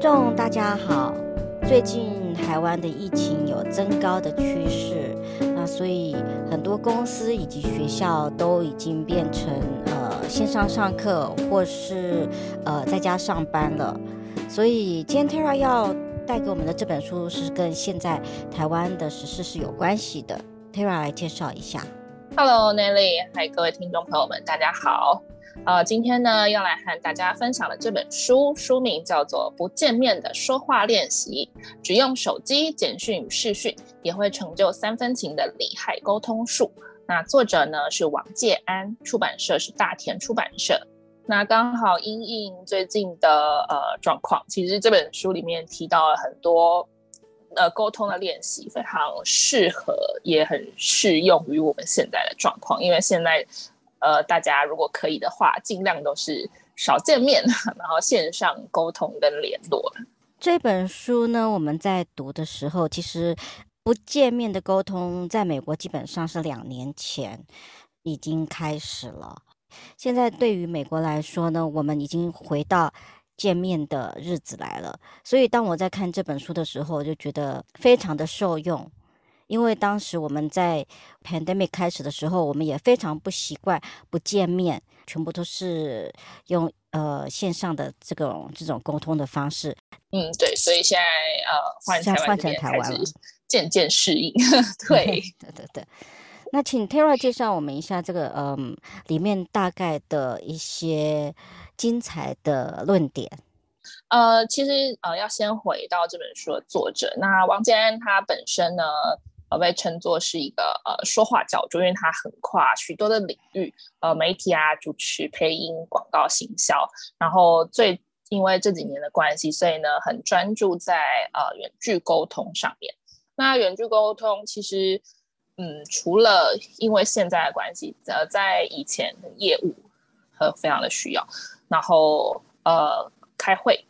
[0.00, 1.12] 众大家好，
[1.68, 5.14] 最近台湾的疫情有增高的趋势，
[5.54, 6.16] 那所以
[6.50, 9.52] 很多公司以及学校都已经变成
[9.88, 12.26] 呃线上上课或是
[12.64, 13.94] 呃在家上班了。
[14.48, 15.94] 所以今天 Tara 要
[16.26, 18.18] 带给我们的这本书是跟现在
[18.50, 20.40] 台湾的时事是有关系的。
[20.72, 21.84] Tara 来介绍一下。
[22.34, 25.22] Hello Nelly，嗨，各位听众朋友们，大家好。
[25.66, 31.50] 呃，今天呢要来和大家分享的这本书，书名叫做《不见面的说话练习》，
[31.82, 36.72] 只用手机、简讯与视讯也会成就三分情的厉害沟通术。
[37.06, 40.80] 那作者呢是王介安，出版社是大田出版社。
[41.26, 46.88] 那刚好因应最近的呃状况，其实这本书里面提到了很多
[47.56, 53.44] 呃沟通的练习，非常适合也很适用于我们现在的状况，因为现在。
[54.00, 57.42] 呃，大家如果可以的话，尽量都是少见面，
[57.78, 59.92] 然后线上沟通跟联络。
[60.38, 63.36] 这本书呢，我们在读的时候，其实
[63.82, 67.44] 不见面的沟通，在美国基本上是两年前
[68.02, 69.42] 已经开始了。
[69.96, 72.92] 现在对于美国来说呢，我们已经回到
[73.36, 74.98] 见面的日子来了。
[75.22, 78.90] 所以当我在看这本书的时候，我就觉得非常的受用。
[79.50, 80.86] 因为当时我们在
[81.24, 86.14] pandemic 开始的时候，我们也非常不习惯不见面，全部都是
[86.46, 89.76] 用呃线上的这种这种沟通的方式。
[90.12, 91.02] 嗯，对，所以现在
[91.50, 93.00] 呃换现在换成台湾了，
[93.48, 94.32] 渐渐适应。
[94.88, 95.84] 对对对对。
[96.52, 98.76] 那请 Tara 介绍我们一下这个嗯
[99.08, 101.34] 里面大概的一些
[101.76, 103.28] 精彩的论点。
[104.10, 108.84] 呃，其实呃要先回到这本书的作者，那王建安他本身呢。
[109.50, 116.88] 呃，被称作是一个呃说话教主，因为他横跨许多的领域，呃，媒体啊、主持、配音、广告、行销，
[117.18, 122.94] 然后最因为这几年的关系，所以呢，很专注在呃远距沟通上面。
[123.34, 125.02] 那远距沟通其实，
[125.56, 129.74] 嗯，除了因为现在的关系，呃，在以前的业务
[130.32, 131.26] 和非常的需要，
[131.66, 133.84] 然后呃开会，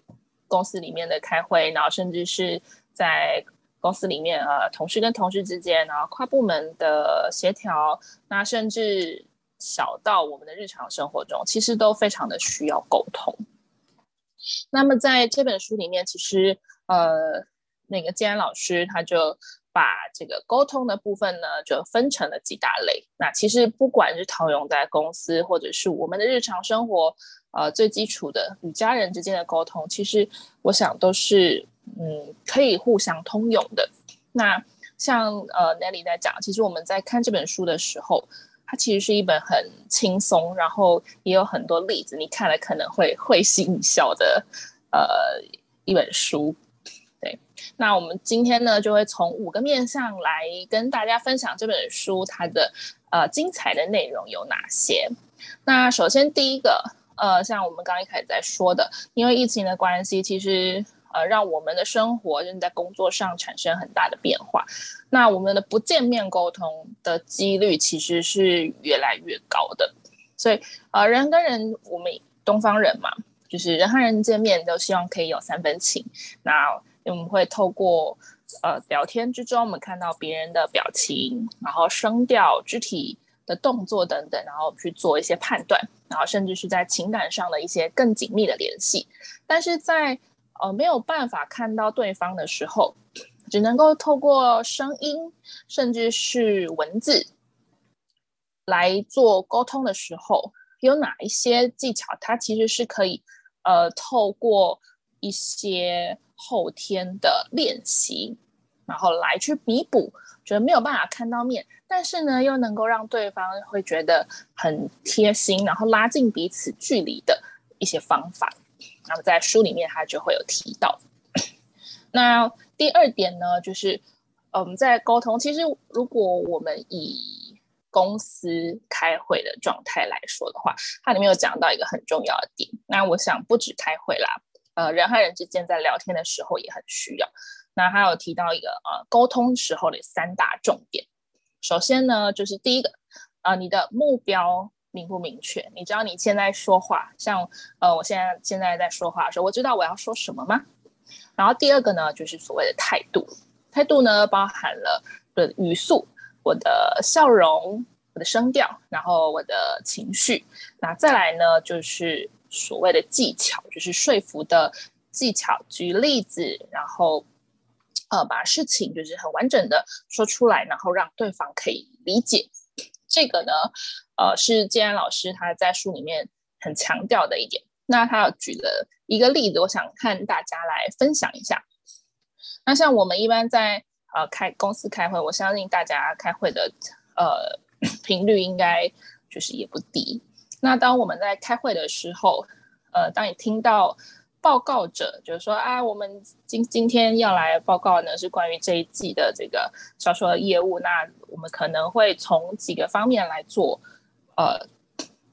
[0.49, 2.63] 公司里面的开会，然后甚至是
[2.95, 3.45] 在。
[3.81, 7.99] 公司里面呃，同事跟同事之间，然后跨部门的协调，
[8.29, 9.25] 那甚至
[9.59, 13.37] 小到我们的日常生活中，其实都非常的需要沟通。
[14.71, 17.45] 那么在这本书里面，其实呃，
[17.87, 19.37] 那个建安老师他就
[19.73, 23.07] 把这个沟通的部分呢，就分成了几大类。
[23.19, 27.15] 那其实不管是套用在公司，或者是我们的日常生活，
[27.53, 30.29] 呃，最基础的与家人之间的沟通，其实
[30.63, 31.67] 我想都是。
[31.99, 33.91] 嗯，可以互相通用的。
[34.31, 34.63] 那
[34.97, 38.23] 像呃，Nelly 在讲，其实我们在看这本书的时候，
[38.65, 44.45] 它其实是一本很轻松，然后也有很多例子，你看了可能会会心一笑的
[44.93, 45.43] 呃
[45.85, 46.55] 一本书。
[47.21, 47.37] 对，
[47.77, 52.73] 那我们今天呢，就会从五个面向来跟大家分享这本书它的
[53.11, 55.11] 呃精彩的内容有哪些。
[55.65, 56.85] 那首先第一个，
[57.21, 60.85] 呃，像我们刚一开始在说的，因为疫情的关系，其实。
[61.13, 64.65] 呃，让我们的生活正在工作上产生很大的变化。
[65.09, 69.93] 那我们的不见面沟通的几率其实是越来越高的。
[70.37, 70.61] 所以，
[70.93, 72.13] 呃，人跟人，我们
[72.45, 73.11] 东方人嘛，
[73.49, 76.07] 就是人和人见面都希望可以有三分情。
[76.45, 78.17] 那我们会透过
[78.63, 83.19] 呃聊天之中，我们看到别人的表情，然后声调、肢体
[83.51, 89.09] 的动作等等，然后去做一些判断，然后甚至是在情感上的一些更紧密的联系。
[89.45, 90.17] 但是在
[90.63, 92.95] 呃，没有办法看到对方的时候，
[93.51, 95.33] 只能够透过声音，
[95.67, 97.27] 甚至是文字
[98.67, 102.07] 来做沟通的时候，有哪一些技巧？
[102.21, 103.23] 它其实是可以，
[103.65, 104.79] 呃，透过
[105.21, 108.37] 一些后天的练习，
[108.85, 110.13] 然后来去弥补，
[110.51, 117.41] 觉得没有办法看到面，但是呢，又能够让对方会觉得很贴心，然后拉近彼此距离的
[117.79, 118.53] 一些方法。
[119.07, 120.99] 那么在书里面，他就会有提到。
[122.11, 124.01] 那第二点呢，就是
[124.51, 125.39] 我们在沟通。
[125.39, 127.57] 其实，如果我们以
[127.89, 130.75] 公司开会的状态来说的话，
[131.05, 132.69] 它里面有讲到一个很重要的点。
[132.89, 134.29] 那我想不止开会啦，
[134.75, 137.29] 呃，人和人之间在聊天的时候也很需要。
[137.81, 141.07] 那还有提到一个呃，沟通时候的三大重点。
[141.61, 142.91] 首先呢，就是第一个，
[143.43, 144.71] 呃，你的目标。
[144.93, 145.71] 明不明确？
[145.73, 147.49] 你知道你现在说话，像
[147.79, 150.61] 呃，我现在现在在说话的时候，我知道我要说什么吗？
[151.37, 153.25] 然后第二个呢，就是所谓的态度。
[153.71, 155.01] 态度呢，包含了
[155.33, 156.09] 的语速、
[156.43, 160.45] 我的笑容、我的声调，然后我的情绪。
[160.81, 164.73] 那再来呢，就是所谓的技巧，就是说服的
[165.13, 167.25] 技巧举例子，然后
[168.11, 172.51] 呃把事情就是很完整的说出来，然后让对方可以理解。
[173.09, 173.53] 这个呢，
[174.17, 176.29] 呃，是建安老师他在书里面
[176.61, 177.63] 很强调的一点。
[177.87, 181.65] 那他举了一个例子，我想看大家来分享一下。
[182.65, 183.85] 那像我们一般在
[184.15, 186.73] 呃开公司开会，我相信大家开会的
[187.17, 187.59] 呃
[188.05, 188.89] 频率应该
[189.29, 190.23] 就是也不低。
[190.61, 192.47] 那当我们在开会的时候，
[192.93, 193.97] 呃，当你听到
[194.43, 203.79] 报告者就是说啊，我们今今天要来报告呢，是关于这一季的这个销售业务，那我们可能会从几个方面来做
[204.37, 204.67] 呃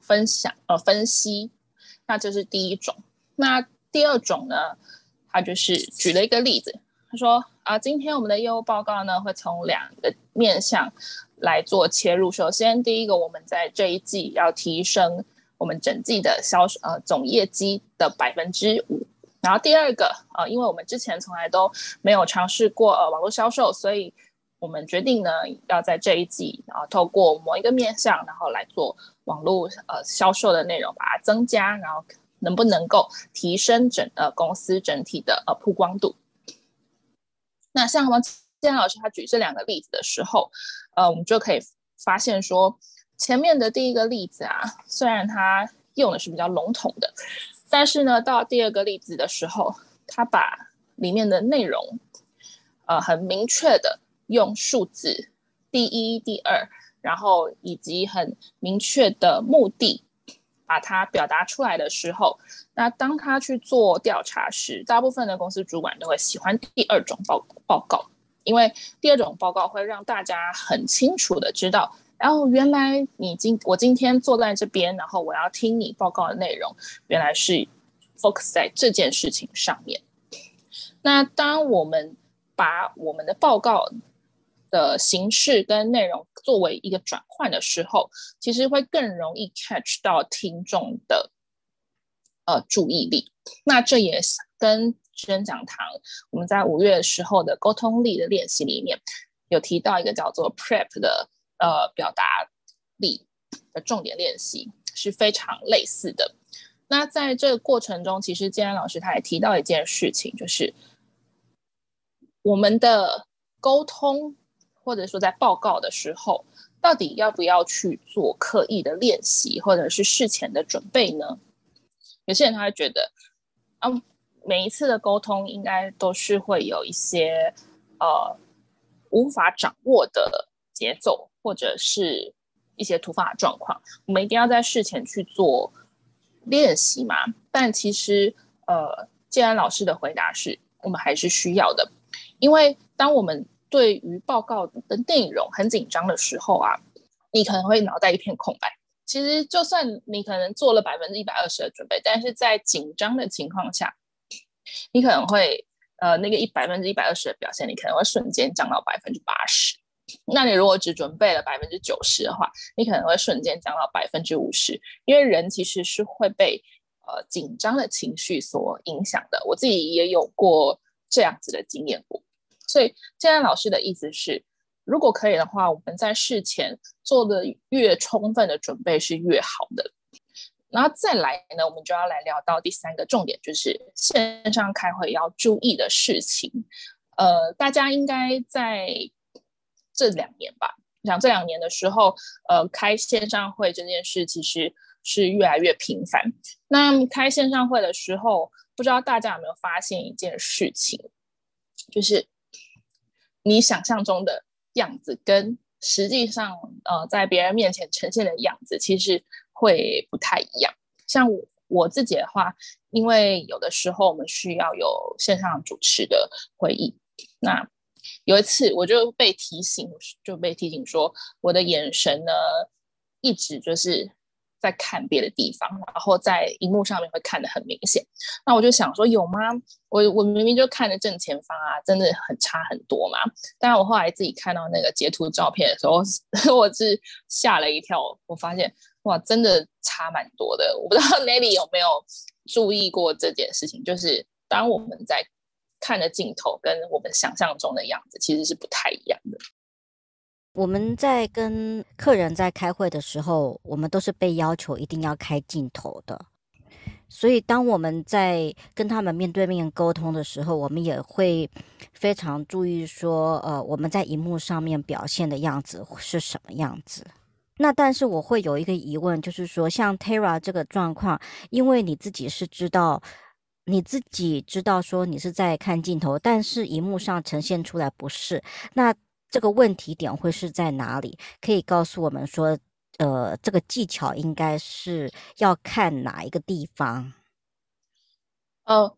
[0.00, 1.50] 分享呃分析。
[2.06, 2.94] 那这是第一种。
[3.36, 4.76] 那第二种呢，
[5.30, 6.78] 他就是举了一个例子，
[7.10, 10.92] 他说啊，今天我们的业务报告呢，会从两个面向
[11.36, 12.30] 来做切入。
[12.30, 15.24] 首先，第一个，我们在这一季要提升。
[15.58, 19.04] 我们整季的销售呃总业绩的百分之五，
[19.40, 21.68] 然后第二个呃，因为我们之前从来都
[22.00, 24.14] 没有尝试过呃网络销售，所以
[24.60, 25.30] 我们决定呢
[25.68, 32.04] 要在这一季然后透过某一个面向，然后来做网络呃销售的内容，把它增加，然后
[32.38, 36.14] 能不能够提升整呃公司整体的呃曝光度？
[37.72, 38.22] 那像王
[38.60, 40.52] 建老师他举这两个例子的时候，
[40.94, 41.58] 呃，我们就可以
[41.98, 42.78] 发现说。
[43.18, 47.12] 前面的第一个例子啊，虽然他用的是比较笼统的，
[47.68, 49.74] 但是呢，到第二个例子的时候，
[50.06, 51.98] 他把里面的内容，
[52.86, 53.98] 呃，很明确的
[54.28, 55.30] 用数字，
[55.70, 56.68] 第一、第二，
[57.00, 60.04] 然后以及很明确的目的，
[60.64, 62.38] 把它表达出来的时候，
[62.74, 68.06] 那当他去做调查时，大部分的公司主管都会喜欢第二种报报告，
[68.44, 71.96] 因为第二种报告会让大家很清楚的知道。
[72.18, 76.74] 然后原来你今我今天坐在这边，然后我要听你报告的内容，
[77.06, 77.66] 原来是
[78.18, 80.00] focus 在这件事情上面。
[81.02, 82.16] 那当我们
[82.56, 83.88] 把我们的报告
[84.68, 88.10] 的形式跟内容作为一个转换的时候，
[88.40, 91.30] 其实会更容易 catch 到听众的
[92.46, 93.30] 呃注意力。
[93.64, 94.20] 那这也
[94.58, 95.86] 跟职人讲堂
[96.30, 99.00] 我们在五月时候的沟通力的练习里面
[99.48, 101.28] 有提到一个叫做 prep 的。
[101.58, 102.48] 呃，表达
[102.96, 103.26] 力
[103.72, 106.34] 的重点练习是非常类似的。
[106.88, 110.72] 那在这个过程中，其实建安老师他也提到一件事情，就是
[112.42, 113.26] 我们的
[113.60, 114.34] 沟通
[114.72, 116.44] 或者说在报告的时候，
[116.80, 121.38] 到底要不要去做刻意的练习，或者是事前的准备呢？
[122.24, 123.10] 有些人他会觉得，
[123.80, 123.90] 啊，
[124.46, 127.52] 每一次的沟通应该都是会有一些
[127.98, 128.38] 呃
[129.10, 131.27] 无法掌握的节奏。
[131.42, 132.34] 或者是
[132.76, 135.72] 一些突发状况，我们一定要在事前去做
[136.44, 137.14] 练习嘛？
[137.50, 138.34] 但其实，
[138.66, 141.90] 呃，建安老师的回答是我们还是需要的，
[142.38, 146.74] 因为当我们对于报告的内容很紧张的时候啊，
[147.32, 148.68] 你可能会脑袋一片空白。
[149.04, 153.96] 其实，就算你可能做了百分之一百二十的准备，但是在紧张的情况下，
[154.92, 159.77] 你可能会呃，那个一百分之一百二十的表现，你可能会瞬间降到百分之八十。
[160.24, 166.62] 那你如果只准备了百分之九十的话，你可能会瞬间降到百分之五十，因为人其实是会被
[167.06, 169.42] 呃紧张的情绪所影响的。
[169.46, 172.22] 我自己也有过这样子的经验过，
[172.66, 172.86] 所以
[173.18, 174.42] 现在老师的意思是，
[174.84, 179.90] 如果可以的话，我们在事前做的越充分的准备是越好的。
[180.70, 186.50] 然后再来呢，我们就要来聊到第三个重点，就是线上开会要注意的事情。
[187.16, 188.88] 呃，大家应该在。
[189.98, 192.14] 这两年吧，像这两年的时候，
[192.48, 196.22] 呃，开线上会这件事其实是越来越频繁。
[196.68, 201.10] 那开线上会的时候，不知道大家有没有发现一件事情，
[201.90, 202.28] 就是
[203.42, 210.72] 你想象中的样子跟实际上呃在别人面前呈现的样子，其实会不太一样。
[211.08, 212.54] 像我，我自己的话，
[212.90, 216.96] 因为有的时候我们需要有线上主持的会议，
[217.40, 217.68] 那。
[218.24, 219.88] 有一次，我就被提醒，
[220.22, 222.32] 就被提醒说，我的眼神呢，
[223.20, 224.10] 一直就是
[224.60, 228.04] 在看别的地方，然后在荧幕上面会看得很明显。
[228.44, 229.38] 那我就想说，有吗？
[229.88, 233.18] 我我明明就看着正前方啊，真的很差很多嘛。
[233.58, 236.02] 但是我后来自己看到那个截图照片的时候，
[236.54, 240.76] 我是吓了一跳，我发现哇，真的差蛮多的。
[240.78, 241.86] 我不知道 Nelly 有没有
[242.46, 245.26] 注意过这件事情，就是当我们在。
[245.80, 249.38] 看的镜头跟我们想象中的样子其实是不太一样的。
[250.52, 256.18] 我们在跟客人在开会的时候，我们都是被要求一定要开镜头的。
[257.08, 261.48] 所以当我们在跟他们面对面沟通的时候，我们也会
[261.94, 267.06] 非常注意说，呃，我们在荧幕上面表现的样子是什么样子。
[267.56, 271.18] 那但是我会有一个疑问，就是说，像 Tara 这个状况，
[271.50, 273.02] 因为你自己是知道，
[273.68, 278.42] 你自己知道说你是在看镜头，但是荧幕上呈现出来不是，
[278.74, 278.94] 那
[279.30, 281.18] 这个问题点会是在哪里？
[281.40, 282.58] 可以告诉我们说，
[282.98, 287.12] 呃，这个技巧应该是要看哪一个地方？
[288.64, 288.96] 呃，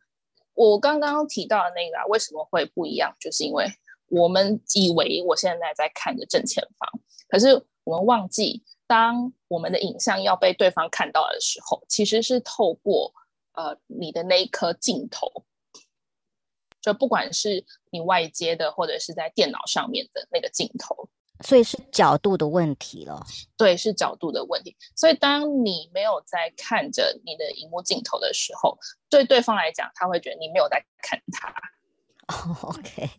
[0.55, 3.15] 我刚刚提到的那个啊，为什么会不一样？
[3.21, 3.67] 就是因为
[4.07, 7.67] 我们以为我现在在看着正前方，可是。
[7.85, 13.13] 我们忘记，当我们的影像要被对方看到的时候，其实是透过
[13.53, 15.45] 呃你的那一颗镜头，
[16.81, 21.09] 就不管是你外接的，或者是在电脑上面的那个镜头，
[21.45, 23.25] 所以是角度的问题了。
[23.57, 24.77] 对，是角度的问题。
[24.97, 28.79] 所以当你没有在看着你的荧幕镜头的时候，
[29.09, 31.53] 对对方来讲，他会觉得你没有在看他。
[32.27, 33.11] Oh, OK。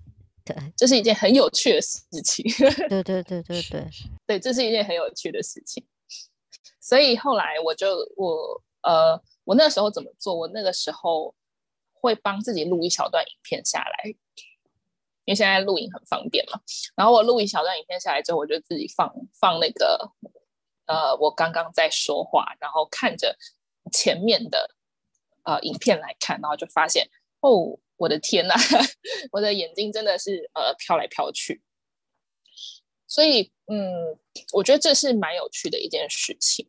[0.44, 2.44] 对，这是一件很有趣的事情。
[2.90, 3.88] 对对对对对，
[4.26, 5.86] 对，这是一件很有趣的事情。
[6.80, 10.34] 所以后来我就我呃，我那时候怎么做？
[10.34, 11.34] 我那个时候
[11.94, 14.10] 会帮自己录一小段影片下来，
[15.26, 16.60] 因为现在录影很方便嘛。
[16.96, 20.12] 然后我录一小段影片下来之后，我就自己放放那个
[20.86, 23.38] 呃，我刚刚在说话，然后看着
[23.92, 24.76] 前面的
[25.44, 27.80] 呃影片来看，然后就发现哦。
[27.98, 28.56] 我的天呐，
[29.32, 31.62] 我的眼睛真的是呃飘来飘去，
[33.06, 34.18] 所以嗯，
[34.54, 36.68] 我觉得这是蛮有趣的一件事情，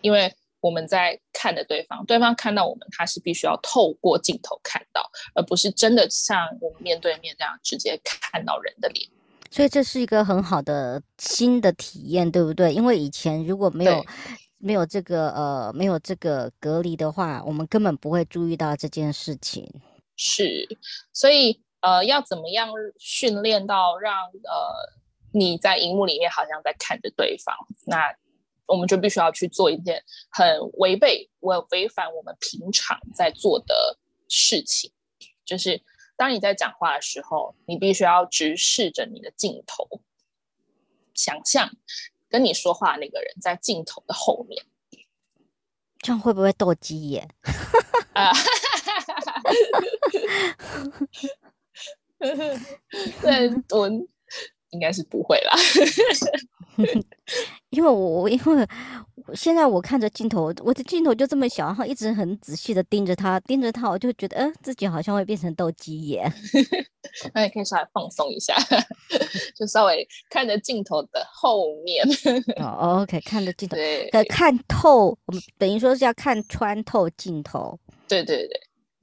[0.00, 9.08] 因为我们在看着对方，对方看到我们，他是必须要透过镜头看到，而不是真的像我们面对面这样直接看到人的脸。
[9.50, 12.72] 所以这是一个很好的新的体验，对不对？
[12.72, 14.04] 因为以前如果没有
[14.58, 19.68] 没有这个呃没有这个隔离的话，我们根本不会注意到这件事情。
[20.16, 20.68] 是，
[21.12, 24.92] 所以呃，要怎么样训练到让呃
[25.32, 27.56] 你在荧幕里面好像在看着对方？
[27.86, 28.14] 那
[28.70, 33.98] 我们就必须要去做一件很违背我违反我们平常在做的
[34.28, 34.92] 事情，
[35.44, 35.82] 就是
[36.16, 40.00] 当你在讲话的时候，你必须要直视着你的镜头，
[41.14, 41.70] 想象
[42.28, 44.64] 跟你说话的那个人在镜头的后面，
[45.98, 47.28] 这样会不会斗鸡眼？
[48.14, 48.32] 啊。
[53.22, 53.88] 对，我
[54.68, 55.56] 应该是不会啦，
[57.70, 58.68] 因为我我 因为
[59.34, 66.32] 现在我看着镜头，我的镜头就这么小，然后一直很仔细的盯着他，盯着他，我就觉得，呃，自己好像会变成斗鸡眼。
[67.34, 68.56] 那你可以稍微放松一下，
[69.56, 72.04] 就稍微看着镜头的后面。
[72.56, 77.78] 哦，OK，看着镜头，对，看透，我们等于说是要看穿透镜头。
[78.08, 78.60] 对对对。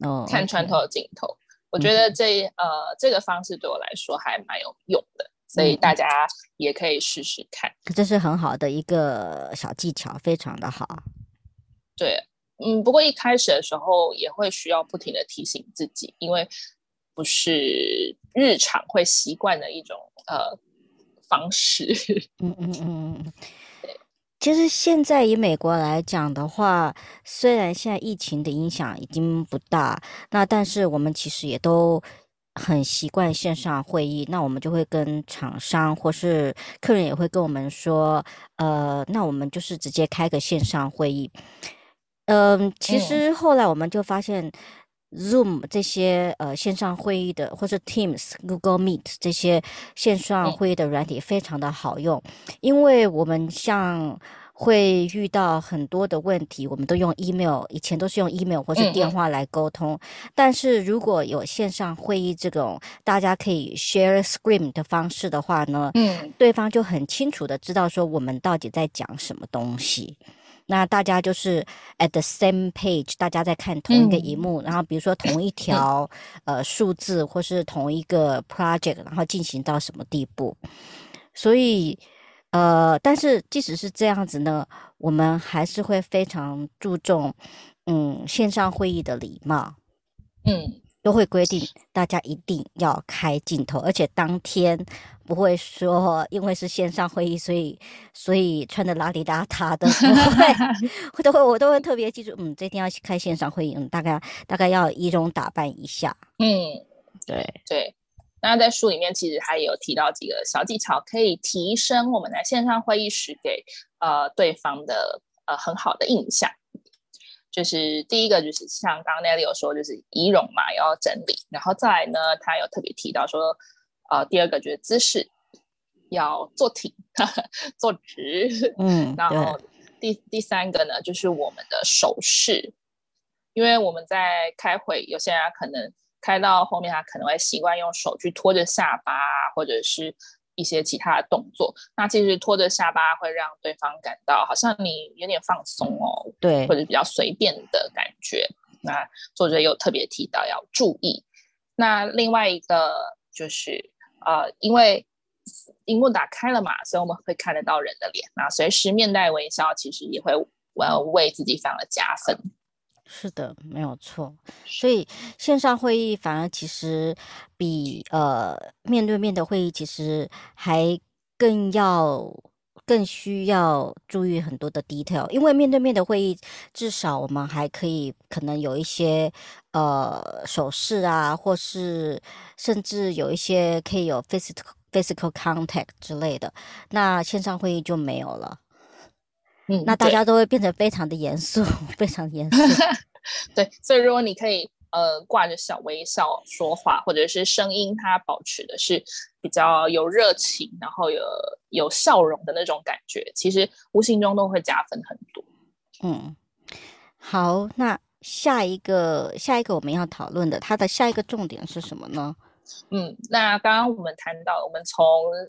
[0.07, 1.27] 哦，oh, 看穿透镜头.
[1.72, 6.27] 我觉得这、嗯、呃这个方式对我来说还蛮有用的，所以大家
[6.58, 7.72] 也可以试试看。
[7.96, 10.86] 这是很好的一个小技巧，非常的好。
[11.96, 12.22] 对，
[12.63, 16.48] 嗯，不过一开始的时候也会需要不停的提醒自己，因为
[17.16, 20.60] 不是日常会习惯的一种呃
[21.27, 21.88] 方式。
[22.44, 23.34] 嗯嗯嗯嗯。
[24.39, 30.00] 其实现在以美国来讲的话，虽然现在疫情的影响已经不大，
[30.30, 32.00] 那但是我们其实也都
[32.58, 34.26] 很习惯线上会议。
[34.30, 38.24] 那我们就会跟厂商或是客人也会跟我们说，
[38.58, 41.32] 呃，那我们就是直接开个线上会议。
[42.26, 44.52] 嗯、呃，其实后来我们就发现。
[45.16, 49.64] Zoom 这些呃线上会议的，或是 Teams、Google Meet 这些
[49.96, 52.22] 线上会议的软体非常的好用，
[52.60, 54.20] 因为我们像
[54.60, 60.00] 会遇到很多的问题，我们都用 email，以前都是用 email 或是电话来沟通，
[60.34, 70.18] 但是如果有线上会议这种大家可以 share screen 的方式的话呢，嗯，对方就很清楚的知道说我们到底在讲什么东西。
[70.66, 71.64] 那大家就是
[72.00, 76.10] at the same page，大家在看同一个荧幕，嗯、然后比如说同一条、
[76.46, 80.58] 嗯、呃数字，或是同一个 project，然后进行到什么地步。
[81.36, 81.98] 所以
[82.58, 84.66] 呃，但是即使是这样子呢，
[84.98, 87.34] 我们还是会非常注重
[87.86, 89.76] 嗯线上会议的礼貌，
[90.46, 90.82] 嗯。
[91.04, 94.78] 都会规定大家一定要开镜头，而且当天
[95.26, 97.80] 不会说因为是线上会议，所以
[98.14, 106.46] 所以穿的邋里邋遢的，不会， 都会我都会特别记住，嗯，这天要开线上会议，嗯，大概大概要仪容打扮一下，嗯，
[107.26, 107.96] 对对。
[108.41, 113.63] 那在书里面其实他也有提到几个小技巧，可以提升我们在线上会议时给
[114.00, 116.50] 呃对方的呃很好的印象。
[117.50, 123.58] 就是第一个就是像刚刚 Nelly 有说，就是仪容嘛要整理，然后再来呢，他有特别提到说，
[124.12, 125.27] 呃，第二个就是姿势
[126.12, 127.44] 要坐挺、呵 呵
[127.75, 129.60] 坐直，嗯，然后
[130.00, 132.74] 第第三个呢，就是我们的手势，
[133.53, 135.91] 因为我们在开会，有些人可能
[136.27, 139.13] 开到后面，他可能会习惯用手去托着下巴，
[139.55, 140.13] 或者是。
[140.60, 148.48] 一些其他的动作，那其实拖着下巴会让对方感到好像你有点放松哦，对，或者比较随便的感觉。
[148.81, 151.24] 那作者有特别提到要注意。
[151.75, 153.91] 那另外一个就是
[154.25, 155.05] 呃，因为
[155.86, 160.34] 荧幕打开了嘛，所以我们会看得到人的脸，那随时面带微笑，其实也会
[160.74, 162.36] 我要为自己非常的加分。
[163.08, 164.36] 是的，没有错。
[164.66, 167.16] 所以线上会议反而其实
[167.56, 171.00] 比呃面对面的会议其实还
[171.38, 172.30] 更要
[172.86, 176.38] 更需要注意很多的 detail，因为面对面的会议
[176.74, 179.32] 至少我们还可以可能有一些
[179.72, 182.22] 呃手势啊，或是
[182.58, 186.54] 甚至有一些可以有 physical physical contact 之类的。
[186.92, 188.60] 那线上会议就没有了。
[189.69, 191.63] 嗯，那大家都会变得非常的严肃，
[191.97, 192.57] 非常严肃。
[193.53, 199.03] 对，所以如果你可以呃挂着小微笑说话，或者是声音它保持的是
[199.41, 201.21] 比较有热情，然后有
[201.69, 205.43] 有笑容的那种感觉，其实无形中都会加分很多。
[206.03, 206.36] 嗯，
[207.17, 212.36] 好，那下一个下一个我们要讨论的，它的下一个重点是什么呢？
[212.89, 215.03] 嗯，那刚刚我们谈到，我们从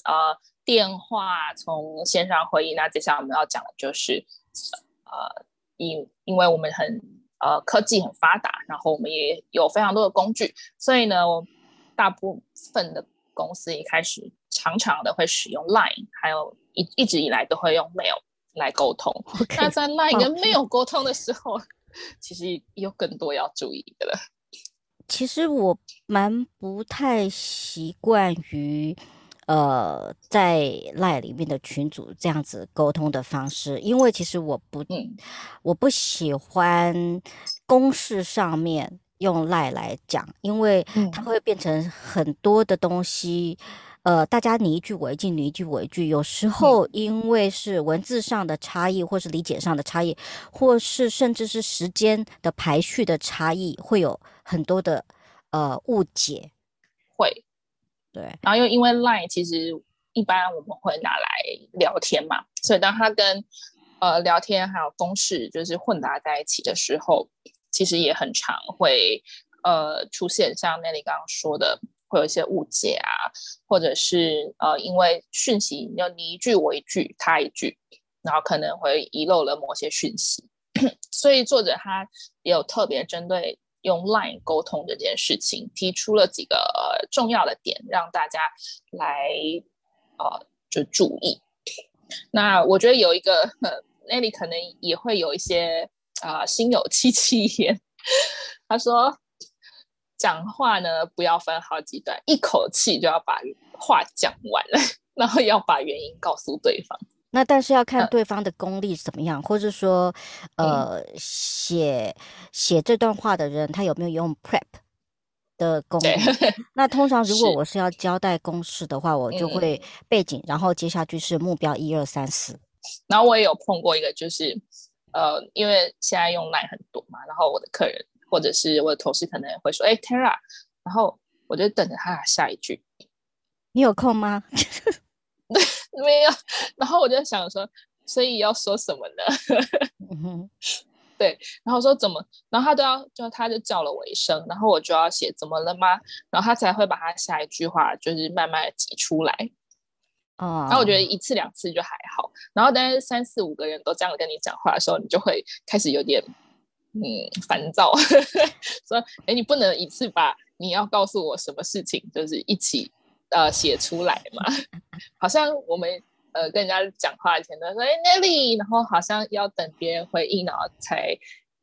[0.05, 4.25] 呃电话，从线上会议，那接下来我们要讲的就是
[5.05, 5.45] 呃，
[5.77, 7.01] 因因为我们很
[7.39, 11.45] 呃科技很发达，然后我们也有非常多的工具，所以呢，我
[11.97, 18.21] 大部分的公司一开始常常的会使用 Line，还有一一直以来都会用 Mail
[18.55, 19.13] 来沟通。
[19.39, 19.63] Okay.
[19.63, 21.61] 那在 Line 跟 Mail 沟通的时候，
[22.21, 24.19] 其实有更多要注意的了。
[25.09, 28.95] 其实我蛮不太习惯于，
[29.47, 30.61] 呃，在
[30.95, 35.17] LINE 里面的群组这样子沟通的方式，因为其实我不，嗯、
[35.63, 37.21] 我不喜欢
[37.67, 43.59] 公式上面用 LINE 来讲，因为它会变成很多的东西。
[43.61, 50.17] 嗯呃，大家你一句我一句，你一句我一句，有时候因为是文字上的差异，或是理解上的差异，
[50.51, 55.05] 或是甚至是时间的排序的差异，会有很多的
[55.51, 56.53] 呃误解。
[57.19, 57.45] 会，
[58.11, 58.35] 对。
[58.41, 59.79] 然后又因为 Line 其实
[60.15, 61.29] 一般我们会拿来
[61.73, 63.45] 聊天嘛，所以当它跟
[64.01, 67.29] 呃聊天还有公式就是混杂在一起的时候，
[67.71, 69.23] 其实也很常会
[69.65, 71.79] 呃出现像 Nelly 刚刚说的。
[72.09, 73.31] 会有一些误解啊，
[73.67, 77.79] 或者是呃，因为讯息要你一句我一句他一句，
[78.23, 80.43] 然后可能会遗漏了某些讯息，
[81.13, 82.09] 所以作者他
[82.43, 88.41] 也有特别针对用 Line 沟通这件事情，提出了几个、呃、重要的点，让大家
[88.93, 89.29] 来
[90.19, 91.41] 呃就注意。
[92.31, 93.49] 那我觉得有一个
[94.11, 95.89] Nelly 可能也会有一些
[96.23, 97.79] 啊、心有戚戚焉，
[98.67, 99.19] 他说。
[100.19, 103.41] 讲话呢，不要分好几段，一口气就要把
[103.79, 104.79] 话讲完了，
[105.15, 106.99] 然后要把原因告诉对方。
[107.31, 110.13] 那但是要看对方的功力怎么样，嗯、或者说，
[110.57, 112.15] 呃，写
[112.53, 114.63] 写这段话的人他有没有用 prep
[115.59, 116.09] 的功力？
[116.75, 122.59] 那通常如果我是要交代公式的话，我就会背景，嗯、然后接下去是目标一二三四。
[123.07, 124.59] 然后我也有碰过一个，就是
[125.13, 128.05] 呃，因为现在用 Line 很多嘛，然后我的客人。
[128.31, 130.37] 或者是我的同事可能会说：“哎，Tara。”
[130.85, 132.83] 然后我就等着他下一句。
[133.73, 134.43] 你有空吗？
[134.51, 135.63] 对，
[136.05, 136.31] 没有。
[136.77, 137.69] 然后我就想说，
[138.07, 139.25] 所以要说什么呢？
[140.11, 140.51] 嗯。
[141.19, 142.25] 对，然后说怎么？
[142.49, 145.99] 然后他都要，就他就叫了我一声，然后我就要写怎么了吗？
[146.31, 149.33] 然后他才会把他下一句话就是慢慢的挤出来。
[150.37, 150.67] 啊。
[150.69, 156.23] 然后我觉得一次两次就还好，然后但是三四五个人都这样跟你讲话的时候，你就会开始有点。
[156.95, 157.01] 嗯，
[157.47, 157.93] 烦躁，
[158.89, 162.91] 说，哎，你不能一次把你要告诉我什么事情，就是一起
[163.31, 164.45] 呃写出来嘛？
[165.19, 171.17] 好像我们呃跟人家讲话以前都说，哎，Nelly，然后好像要等别人回应，然后才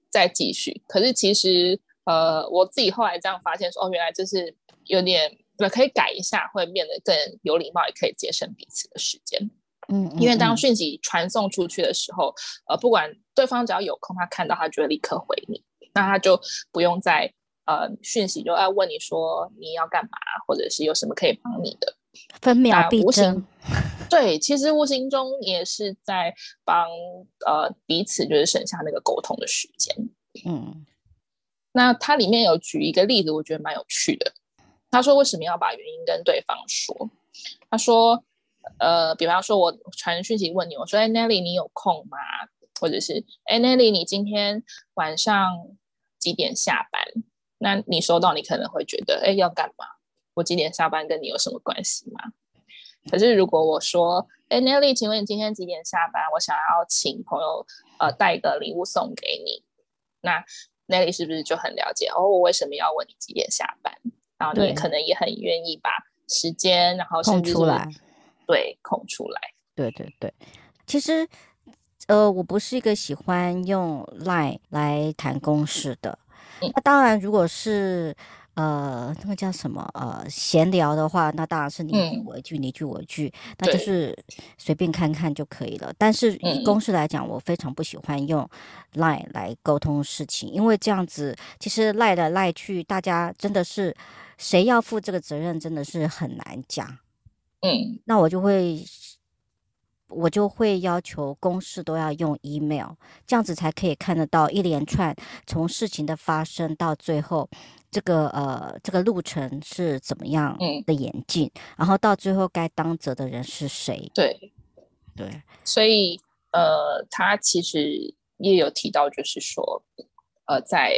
[0.09, 0.81] 再继续。
[0.87, 5.35] 可是其实呃我自己后来这样发现说，哦，原来就是有点，
[5.71, 9.49] 可以改一下，会变得更有礼貌，也可以节省彼此的时间。
[9.87, 12.33] 嗯，因为当讯息传送出去的时候，
[12.67, 15.61] 呃，不管对方只要有空，他看到他就会立刻回你，
[15.93, 16.39] 那他就
[16.71, 17.31] 不用再
[17.65, 20.17] 呃讯息就要问你说你要干嘛，
[20.47, 21.95] 或者是有什么可以帮你的，
[22.41, 23.45] 分秒必争。
[24.09, 26.87] 对，其实无形中也是在帮
[27.45, 29.95] 呃彼此就是省下那个沟通的时间。
[30.45, 30.85] 嗯，
[31.71, 34.31] 那它里面有举一个例子，我觉得蛮有趣的。
[34.91, 37.09] 他说为什么要把原因跟对方说？
[37.69, 38.23] 他说，
[38.79, 42.17] 呃，比方说我传讯息问你，我说，哎，Nelly，你有空吗？
[42.79, 44.63] 或者是，哎，Nelly，你今天
[44.95, 45.75] 晚上
[46.19, 47.01] 几点下班？
[47.57, 49.85] 那你收到，你可能会觉得，哎，要干嘛？
[50.33, 52.33] 我几点下班跟你有什么关系吗？
[53.09, 56.23] 可是如果我说，哎，Nelly，请问你今天几点下班？
[56.33, 57.65] 我想要请朋友
[57.99, 59.63] 呃带个礼物送给你，
[60.21, 60.43] 那
[60.87, 62.07] Nelly 是不是就很了解？
[62.07, 63.93] 哦，我为什么要问你几点下班？
[64.37, 65.89] 然后你可能也很愿意把
[66.27, 67.87] 时间，然后空出来，
[68.45, 69.39] 对，空出来，
[69.75, 70.33] 对对对。
[70.85, 71.27] 其实，
[72.07, 76.17] 呃，我不是一个喜欢用 Line 来谈公事的。
[76.61, 78.15] 那、嗯、当然，如果是。
[78.55, 79.85] 呃，那个叫什么？
[79.93, 84.17] 呃，闲聊的话，那当然是你一句我一句，你一句我一句，那就是
[84.57, 85.93] 随便看看就可以了。
[85.97, 88.49] 但是以公事来讲，我非常不喜欢用
[88.93, 93.93] Line 来沟通事情，因为这样子其实赖来赖去，大家真的是
[94.37, 96.87] 谁要负这个责任，真的是很难讲。
[97.59, 98.81] 嗯，那我就会。
[100.09, 102.89] 我就会要求公事都要用 email，
[103.25, 105.15] 这样子才可以看得到一连串
[105.47, 107.49] 从事情的发生到最后，
[107.89, 114.11] 这个呃这个路程是怎么样的演进，嗯、然后到最后该当责的人是谁？
[114.13, 114.53] 对，
[115.15, 116.19] 对，所以
[116.51, 119.83] 呃，他其实也有提到，就是说，
[120.45, 120.93] 呃，在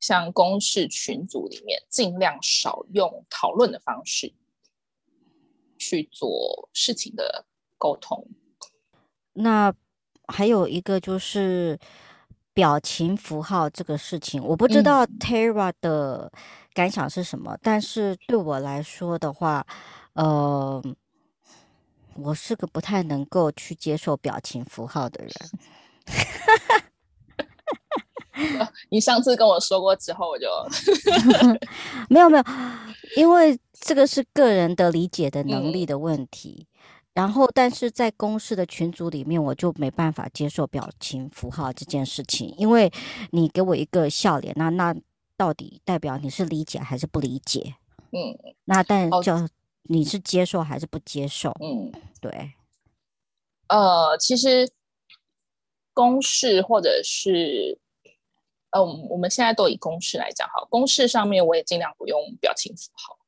[0.00, 4.34] 像公事群组里面，尽量少用讨论的方式
[5.78, 7.46] 去做事情的
[7.78, 8.28] 沟通。
[9.34, 9.72] 那
[10.28, 11.78] 还有一个就是
[12.52, 16.30] 表情符号这个事情，我不知道 Tara 的
[16.74, 19.66] 感想是什么，嗯、但是对我来说的话，
[20.14, 20.82] 呃，
[22.14, 25.32] 我是个不太能够去接受表情符号的人。
[28.88, 30.48] 你上次跟我说过之后，我就
[32.08, 32.44] 没有没有，
[33.16, 36.66] 因为这个是个人的理解的能力的问题。
[36.66, 36.70] 嗯
[37.20, 42.90] 然后，但是在公式的群组里面，我就没办法接受表情符号这件事情，因为
[43.30, 44.96] 你给我一个笑脸，那那
[45.36, 47.74] 到底代表你是理解还是不理解？
[48.12, 49.34] 嗯，那但就
[49.82, 51.50] 你是接受还是不接受？
[51.60, 52.54] 嗯，对。
[53.68, 54.66] 呃，其实
[55.92, 57.78] 公式或者是
[58.70, 63.18] 呃，我们现在都以公式来讲，好，公式上面我也尽量不用表情符号，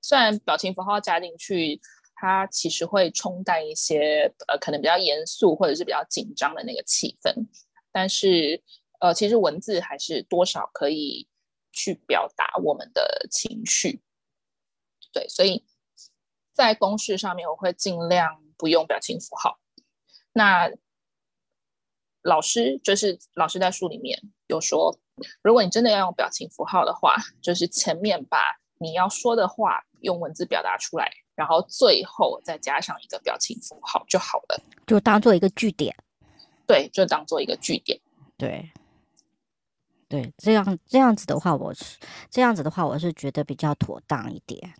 [0.00, 1.80] 虽然表情符号加进去。
[2.24, 7.34] 它其实会冲淡一些呃，可能比较严肃或者是比较紧张的那个气氛，
[7.92, 8.62] 但是
[8.98, 11.28] 呃，其实文字还是多少可以
[11.70, 14.00] 去表达我们的情绪。
[15.12, 15.66] 对，所以
[16.54, 19.60] 在公式上面，我会尽量不用表情符号。
[20.32, 20.72] 那
[22.22, 24.98] 老师就是老师在书里面有说，
[25.42, 28.38] 如果你真的要用表情符号的话，就是前面把
[28.78, 31.12] 你要说的话用文字表达出来。
[31.34, 35.94] 然后最后再加上一个表情符号就好了，就当做一个句点。
[36.66, 38.00] 对，就当做一个句点。
[38.38, 38.70] 对，
[40.08, 41.98] 对，这样这样子的话，我是
[42.30, 44.74] 这样子的话，我是觉得比较妥当一点。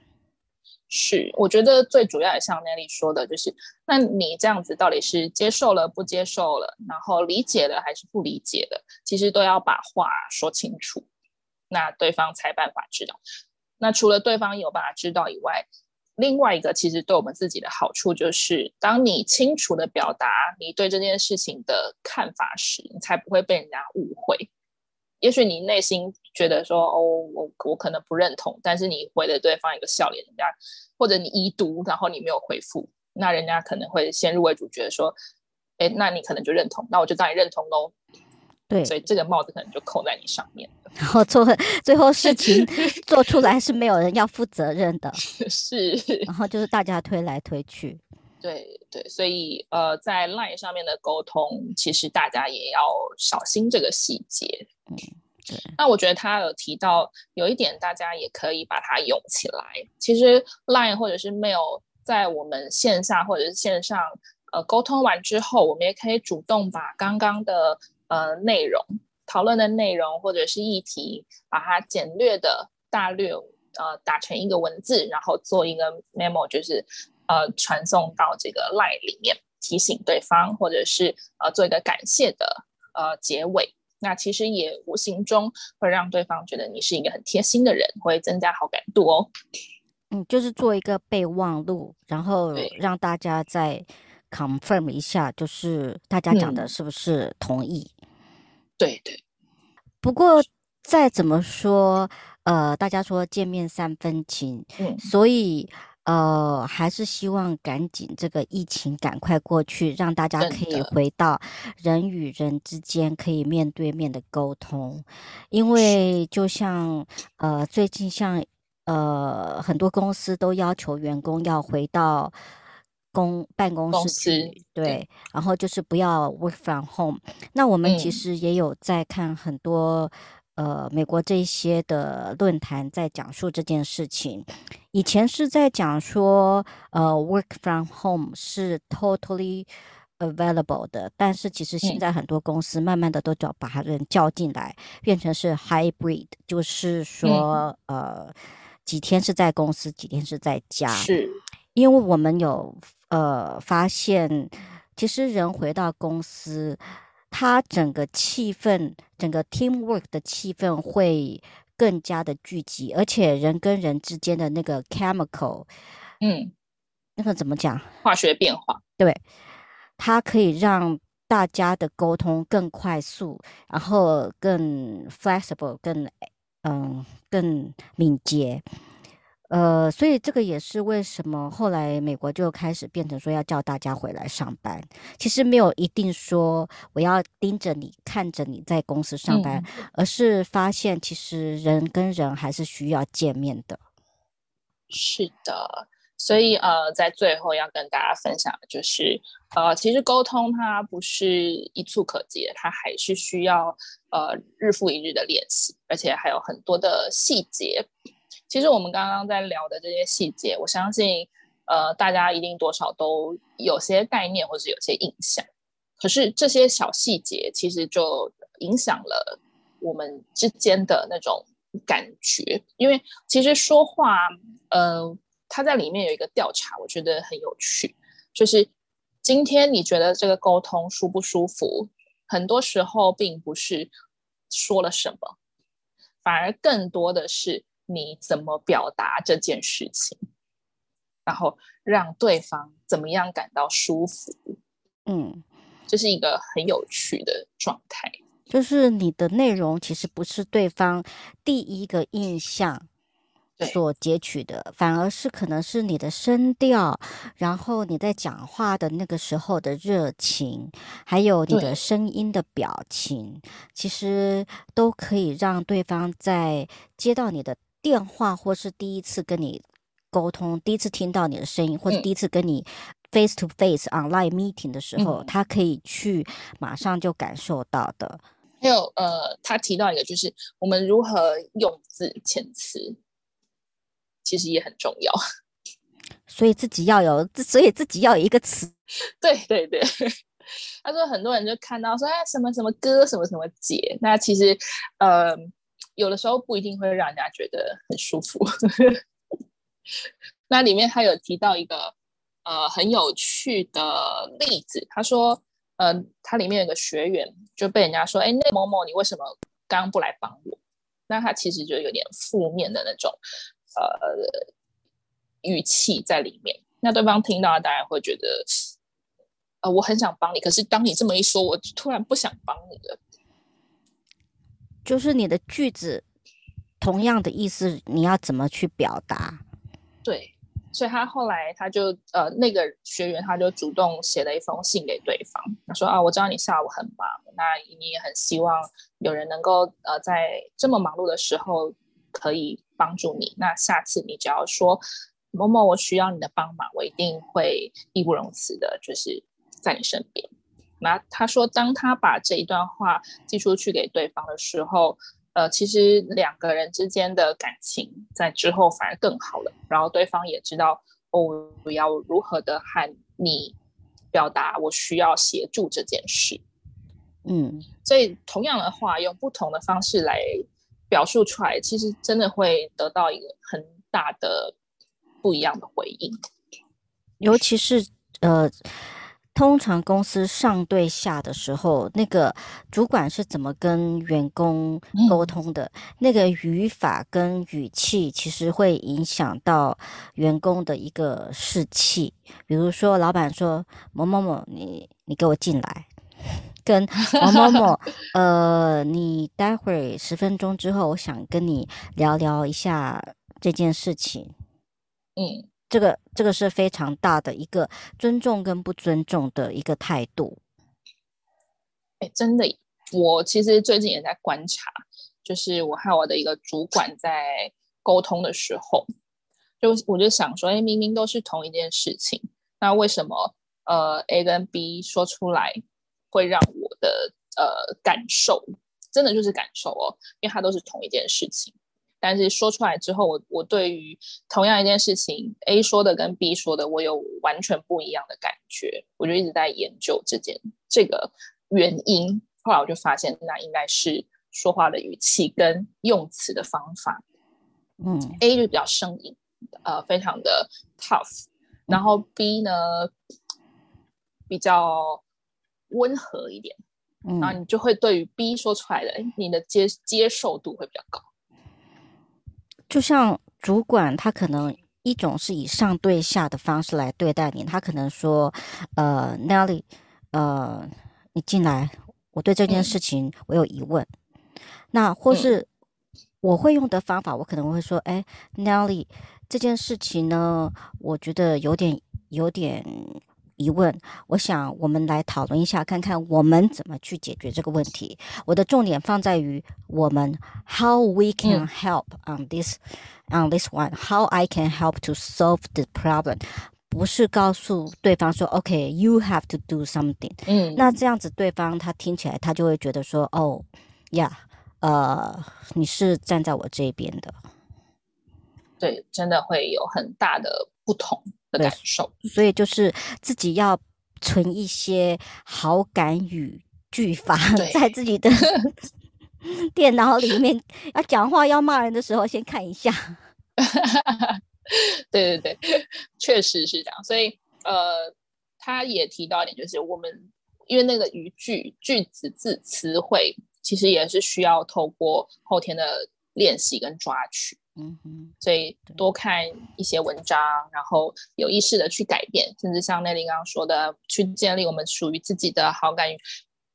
[0.88, 3.52] 是，我觉得最主要也像 Nelly 说的，就是
[3.84, 11.04] 那你这样子到底是接受了不接受了，然后理解了还是不理解的，其实都要把话说清楚，
[11.68, 13.18] 那对方才办法知道。
[13.78, 15.66] 那除了对方有办法知道以外，
[16.16, 20.28] 另外一个，其实对我们自己的好处就是，当你清楚的表达
[20.60, 24.50] 你对这件事情的看法时，你才不会被人家误会。
[25.20, 27.00] 也许你内心觉得说，哦，
[27.34, 30.44] 我我可能不认同，但是你回了对方一个笑脸，人家
[30.98, 35.14] 或者你已读，然后你没有回复，那人家可能会先入为主，觉得说，
[35.78, 37.92] 哎，那你可能就认同，那我就当你认同喽。
[38.68, 40.68] 对，所以这个帽子可能就扣在你上面。
[40.94, 41.44] 然后做
[41.82, 42.64] 最后事情
[43.06, 45.92] 做出来是没有人要负责任的，是。
[46.24, 47.98] 然后就是大家推来推去。
[48.40, 52.80] 对对，所以呃，在 LINE 上面的沟通，其实大家也要
[53.16, 54.46] 小心这个细节。
[54.90, 54.96] 嗯，
[55.46, 55.58] 对。
[55.78, 59.64] 那我觉得他有提到有一点，大家也可以把它用起来。
[59.98, 63.98] 其实 LINE 或者是 Mail 在我们线下或者是线上
[64.52, 68.84] 呃沟通完之后，我们也可以主动把刚刚的呃内容。
[69.26, 76.84] 讨论的内容或者是议题，把它简略的大略呃打成一个文字，然后做一个 memo，就是
[77.26, 83.74] 呃传送到这个 line 里面，提醒对方，或者是呃做一个感谢的呃结尾。
[84.00, 89.30] 那其实也无形中会让对方觉得你是一个很贴心的人，会增加好感度哦。
[90.10, 93.82] 嗯，就是做一个备忘录，然后让大家再
[94.30, 97.90] confirm 一下，就是大家讲的是不是同意？
[98.76, 99.22] 对对，
[100.00, 100.42] 不过
[100.82, 102.08] 再怎么说，
[102.42, 105.68] 呃，大家说见面三分情，嗯，所以
[106.04, 111.40] 呃，还是希望赶紧这个疫情赶快过去，让大家可以回到
[111.78, 115.02] 人与人之间可以面对面的沟通。
[115.50, 117.06] 因为就像
[117.36, 118.44] 呃，最近像
[118.84, 122.32] 呃，很多公司都要求员工要回到。
[123.14, 127.18] 公办公室去，对，对，然后就是不要 work from home。
[127.54, 130.10] 那我们其实也有在看很多、
[130.56, 134.44] 嗯、呃美国这些的论坛，在讲述这件事情。
[134.90, 139.64] 以前是在讲说，呃，work from home 是 totally
[140.18, 148.34] available 的，但是其实现在很多公司慢慢的都叫把人叫进来，嗯、变成是 hybrid，就是说、嗯，呃，
[148.84, 150.88] 几天是在公司，几天是在家。
[150.94, 151.28] 是，
[151.74, 152.74] 因为我们有。
[153.10, 154.50] 呃，发现
[154.96, 156.76] 其实人回到公司，
[157.30, 161.40] 他整个气氛，整个 teamwork 的气氛会
[161.76, 165.64] 更加的聚集，而且人跟人之间的那个 chemical，
[166.18, 166.50] 嗯，
[167.14, 167.80] 那个怎么讲？
[168.02, 169.14] 化学变化，对，
[169.96, 176.10] 它可以让大家的沟通更快速，然后更 flexible，更
[176.62, 178.60] 嗯，更敏捷。
[179.54, 184.82] 呃，所以这个也是为什么后来美国就开始变成说要叫大家回来上班。
[185.16, 193.78] 其实没有一定说我要盯着你看着你在公司上班，嗯，而是发现其实人跟人还是需要见面的。
[194.88, 195.86] 是的，
[196.18, 199.20] 所以呃，在最后要跟大家分享的就是，
[199.54, 203.68] 呃，其实沟通它不是一蹴可及的，它还是需要
[204.10, 207.86] 呃日复一日的练习，而且还有很多的细节。
[208.54, 211.28] 其实我们刚刚在聊的这些细节，我相信，
[211.64, 215.44] 呃，大家一定多少都有些概念或者有些印象。
[215.96, 219.40] 可是这些小细节其实就影响了
[219.80, 221.44] 我们之间的那种
[221.84, 222.62] 感觉。
[222.76, 224.28] 因为其实说话，
[224.68, 227.96] 呃，他在里面有一个调查，我觉得很有趣，
[228.32, 228.68] 就是
[229.20, 231.88] 今天你觉得这个沟通舒不舒服？
[232.28, 233.90] 很多时候并不是
[234.48, 235.38] 说了什么，
[236.22, 237.64] 反而更多的是。
[237.86, 240.18] 你怎么表达这件事情，
[241.24, 244.32] 然后让对方怎么样感到舒服？
[245.04, 245.44] 嗯，
[245.86, 248.10] 这是一个很有趣的状态。
[248.46, 251.02] 就是你的内容其实不是对方
[251.44, 252.86] 第一个印象
[253.58, 256.98] 所截取的，反而是可能是你的声调，
[257.36, 260.70] 然后你在讲话的那个时候的热情，
[261.04, 263.40] 还有你的声音的表情，
[263.72, 266.66] 其实都可以让对方在
[266.96, 267.56] 接到你的。
[267.84, 269.62] 电话或是第一次跟你
[270.08, 272.64] 沟通，第一次听到你的声音，或者第一次跟你
[273.12, 276.26] face to face online meeting 的时候，嗯，他可以去
[276.58, 278.18] 马上就感受到的。
[278.62, 282.96] 还有呃，他提到一个就是我们如何用字遣词，
[284.22, 285.12] 其实也很重要。
[286.26, 288.72] 所以自己要有，所以自己要有一个词。
[289.20, 289.78] 对对对，
[290.82, 294.56] 他说很多人就看到说哎什么什么哥什么什么姐，那其实
[294.96, 295.36] 呃。
[295.94, 298.38] 有的时候不一定会让人家觉得很舒服。
[300.48, 301.94] 那里面他有提到一个
[302.44, 305.42] 呃很有趣的例子，他说，
[305.76, 309.24] 呃，他里面有个学员就被人家说，哎，那某某你为什么
[309.66, 310.58] 刚刚不来帮我？
[311.06, 313.10] 那他其实就有点负面的那种
[313.76, 313.82] 呃
[315.42, 316.58] 语气在里面。
[316.80, 318.26] 那对方听到当然会觉得，
[319.60, 322.98] 呃，我很想帮你，可是当你这么一说，我突然不想帮你了。
[324.84, 326.04] 就是你的句子
[326.78, 329.38] 同样的意思，你要怎么去表达？
[330.02, 330.34] 对，
[330.72, 337.42] 所以他后来他就呃，那个学员他就主动写了一封信给对方，他说啊，我知道你下午很忙，那
[337.78, 338.60] 你也很希望
[338.98, 341.72] 有人能够呃在这么忙碌的时候
[342.12, 343.34] 可以帮助你。
[343.38, 344.78] 那下次你只要说
[345.30, 349.24] 某某，我需要你的帮忙，我一定会义不容辞的，就是
[349.62, 350.28] 在你身边。
[350.84, 354.98] 那他说，当他把这一段话寄出去给对方的时候，
[355.32, 359.50] 呃，其实两个人之间的感情在之后反而更好了。
[359.66, 363.54] 然后对方也知道，哦，我要如何的和你
[364.10, 366.38] 表达我需要协助这件事。
[367.24, 370.20] 嗯，所以同样的话，用不同的方式来
[370.86, 374.54] 表述出来，其实真的会得到一个很大的
[375.22, 376.12] 不一样的回应。
[377.16, 377.86] 尤其是
[378.20, 378.50] 呃。
[379.34, 382.34] 通常公司上对下的时候，那个
[382.70, 385.64] 主管是怎么跟员工沟通的？
[385.64, 389.76] 嗯，那个语法跟语气其实会影响到
[390.14, 392.14] 员工的一个士气。
[392.46, 395.86] 比如说，老板说：“某某某，你你给我进来。
[396.64, 396.88] ”跟
[397.20, 397.80] 王某某，
[398.14, 403.02] 呃，你待会儿十分钟之后，我想跟你聊聊一下
[403.38, 404.30] 这件事情。
[405.16, 410.38] 嗯，这个这个是非常大的一个尊重跟不尊重的一个态度。
[411.98, 412.46] 哎，真的，
[412.92, 414.70] 我其实最近也在观察，
[415.24, 418.86] 就是我和我的一个主管在沟通的时候，
[419.60, 422.22] 就我就想说，哎，明明都是同一件事情，
[422.60, 423.34] 那为什么
[423.64, 425.52] 呃 A 跟 B 说出来
[426.08, 428.44] 会让我的呃感受
[428.92, 431.52] 真的就是感受哦，因为它都是同一件事情。
[432.06, 438.84] 但是说出来之后，我我对于同样一件事情，A 说的跟 B 说的，我有完全不一样的感觉。
[438.98, 440.38] 我就一直在研究这件
[440.68, 441.10] 这个
[441.48, 442.20] 原因。
[442.42, 447.02] 后来我就发现，那应该是说话的语气跟用词的方法。
[447.82, 449.16] 嗯，A 就比较生硬，
[449.62, 450.46] 呃，非常的
[450.78, 451.24] tough。
[451.64, 452.50] 然后 B 呢，
[454.28, 455.02] 比较
[455.68, 456.54] 温和一点。
[457.00, 461.00] 然后你就会对于 B 说出来的，哎，你的接接受度会比较高。
[462.74, 468.34] 就像主管，他可能一种是以上对下的方式来对待你，他可能说
[468.74, 469.62] ：“呃，Nelly，
[470.10, 470.68] 呃，
[471.12, 471.70] 你进来，
[472.10, 473.86] 我对这件事情我有疑问。
[474.34, 474.40] 嗯”
[474.72, 475.46] 那或是
[476.20, 478.88] 我会用的方法，我可能会说：“哎，Nelly，
[479.28, 482.66] 这件事情呢，我觉得有点有点。”
[483.36, 487.98] 疑问，我想我们来讨论一下，看看我们怎么去解决这个问题。
[488.26, 492.56] 我的重点放在于我们，how we can help on this、
[493.08, 496.18] 嗯、on this one，how I can help to solve the problem，
[496.68, 500.12] 不是告诉对方说，OK，you、okay, have to do something。
[500.26, 503.42] 嗯，那这样子对方他听起来他就会觉得说，哦，
[503.90, 504.10] 呀，
[504.60, 507.12] 呃，你是站在我这边的。
[508.58, 511.02] 对，真的会有很大的不同。
[511.38, 513.58] 的感受，所以就是自己要
[514.00, 517.16] 存一些好感与句法
[517.52, 518.10] 在自己的
[519.54, 520.42] 电脑里面，
[520.74, 522.72] 要讲话要骂人的时候先看一下。
[524.90, 525.66] 对对对，
[525.98, 526.84] 确实是这样。
[526.84, 527.92] 所以呃，
[528.38, 529.90] 他也提到一点，就是我们
[530.46, 537.38] 因为那个语句、句子、字词汇，其实也是需要透过后天的练习跟抓取。
[537.56, 539.24] 嗯哼，所以多看
[539.56, 540.18] 一些文章，
[540.50, 545.96] 然后有意识的去改变，甚至像内琳刚刚说的，去建立我们属于自己的好感语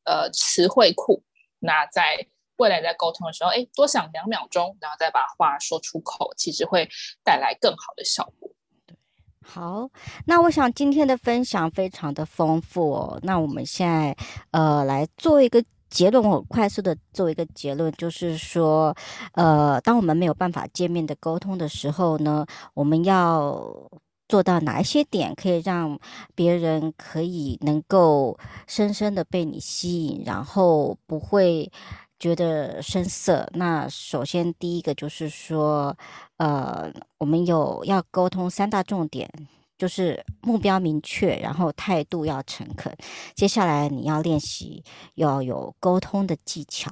[0.04, 1.24] 呃词汇库。
[1.60, 6.90] 那在未来在沟通的时候，哎，多想两秒钟，然后再把话说出口，其实会
[7.24, 8.52] 带来更好的效果。
[8.86, 8.98] 对，
[9.42, 9.90] 好，
[10.26, 13.20] 那我想今天的分享非常的丰富哦。
[13.24, 14.14] 那我们现在
[14.52, 15.64] 呃来做一个。
[15.90, 18.96] 结论，我快速的做一个结论，就是说，
[19.34, 23.74] 呃，当我们没有办法见面的沟通的时候呢，我们要
[24.28, 26.00] 做到哪一些点，可以让
[26.36, 31.72] 别人可以能够深深的被你吸引，然后不会
[32.20, 33.50] 觉得生涩。
[33.54, 35.98] 那首先第一个就是说，
[36.38, 39.28] 呃，我们有要沟通三大重点。
[39.80, 42.94] 就是目标明确，然后态度要诚恳。
[43.34, 44.84] 接下来你要练习
[45.16, 46.92] 要有沟通的技巧。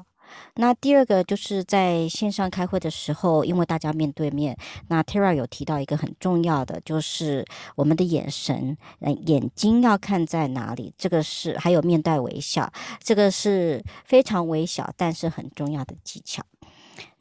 [0.55, 7.45] 那第二个就是在线上开会的时候，因为大家面对面，那 Tara 有提到一个很重要的，就是
[7.75, 8.77] 我们的眼神，
[9.25, 12.71] 眼睛要看在哪里，这个是还有面带微笑，
[13.01, 16.43] 这个是非常微小但是很重要的技巧。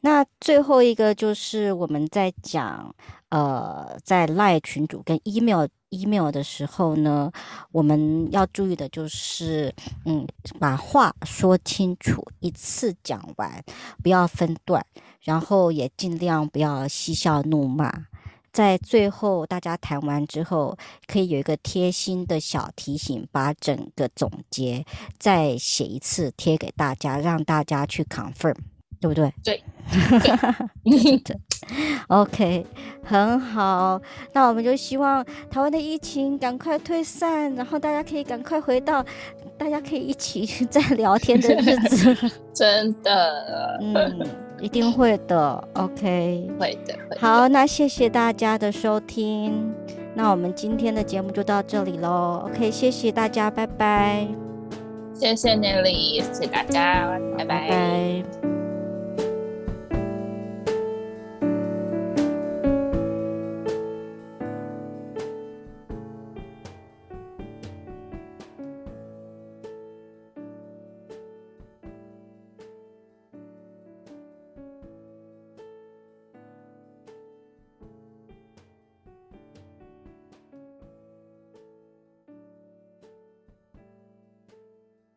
[0.01, 2.95] 那最后一个就是我们在讲。
[3.29, 7.31] 呃，在 LINE 群组跟 email email 的时候呢，
[7.71, 9.73] 我们要注意的就是，
[10.05, 10.25] 嗯，
[10.59, 13.63] 把话说清楚，一次讲完，
[14.01, 14.85] 不要分段，
[15.21, 18.05] 然后也尽量不要嬉笑怒骂。
[18.53, 24.83] 在最后大家谈完之后，可以有一个贴心的小提醒，把整个总结
[25.19, 28.55] 再写一次贴给大家，让大家去 confirm。
[28.99, 29.33] 对不对？
[29.43, 29.61] 对，
[31.23, 31.35] 对，
[32.07, 32.65] OK，
[33.03, 34.01] 很好。
[34.33, 39.03] 那我们就希望台湾的疫情赶快退散，然后大家可以赶快回到
[39.57, 42.31] 大家可以一起在聊天的日子。
[42.53, 44.27] 真的，嗯，
[44.59, 45.67] 一定会的。
[45.73, 47.17] OK，会的，会的。
[47.19, 49.73] 好，那谢谢大家的收听。
[50.15, 52.47] 那我们今天的节目就到这里喽。
[52.47, 54.27] OK，谢谢大家，拜拜。
[55.13, 57.69] 谢谢 Nelly，谢谢大家，拜拜。
[57.69, 58.56] 拜拜。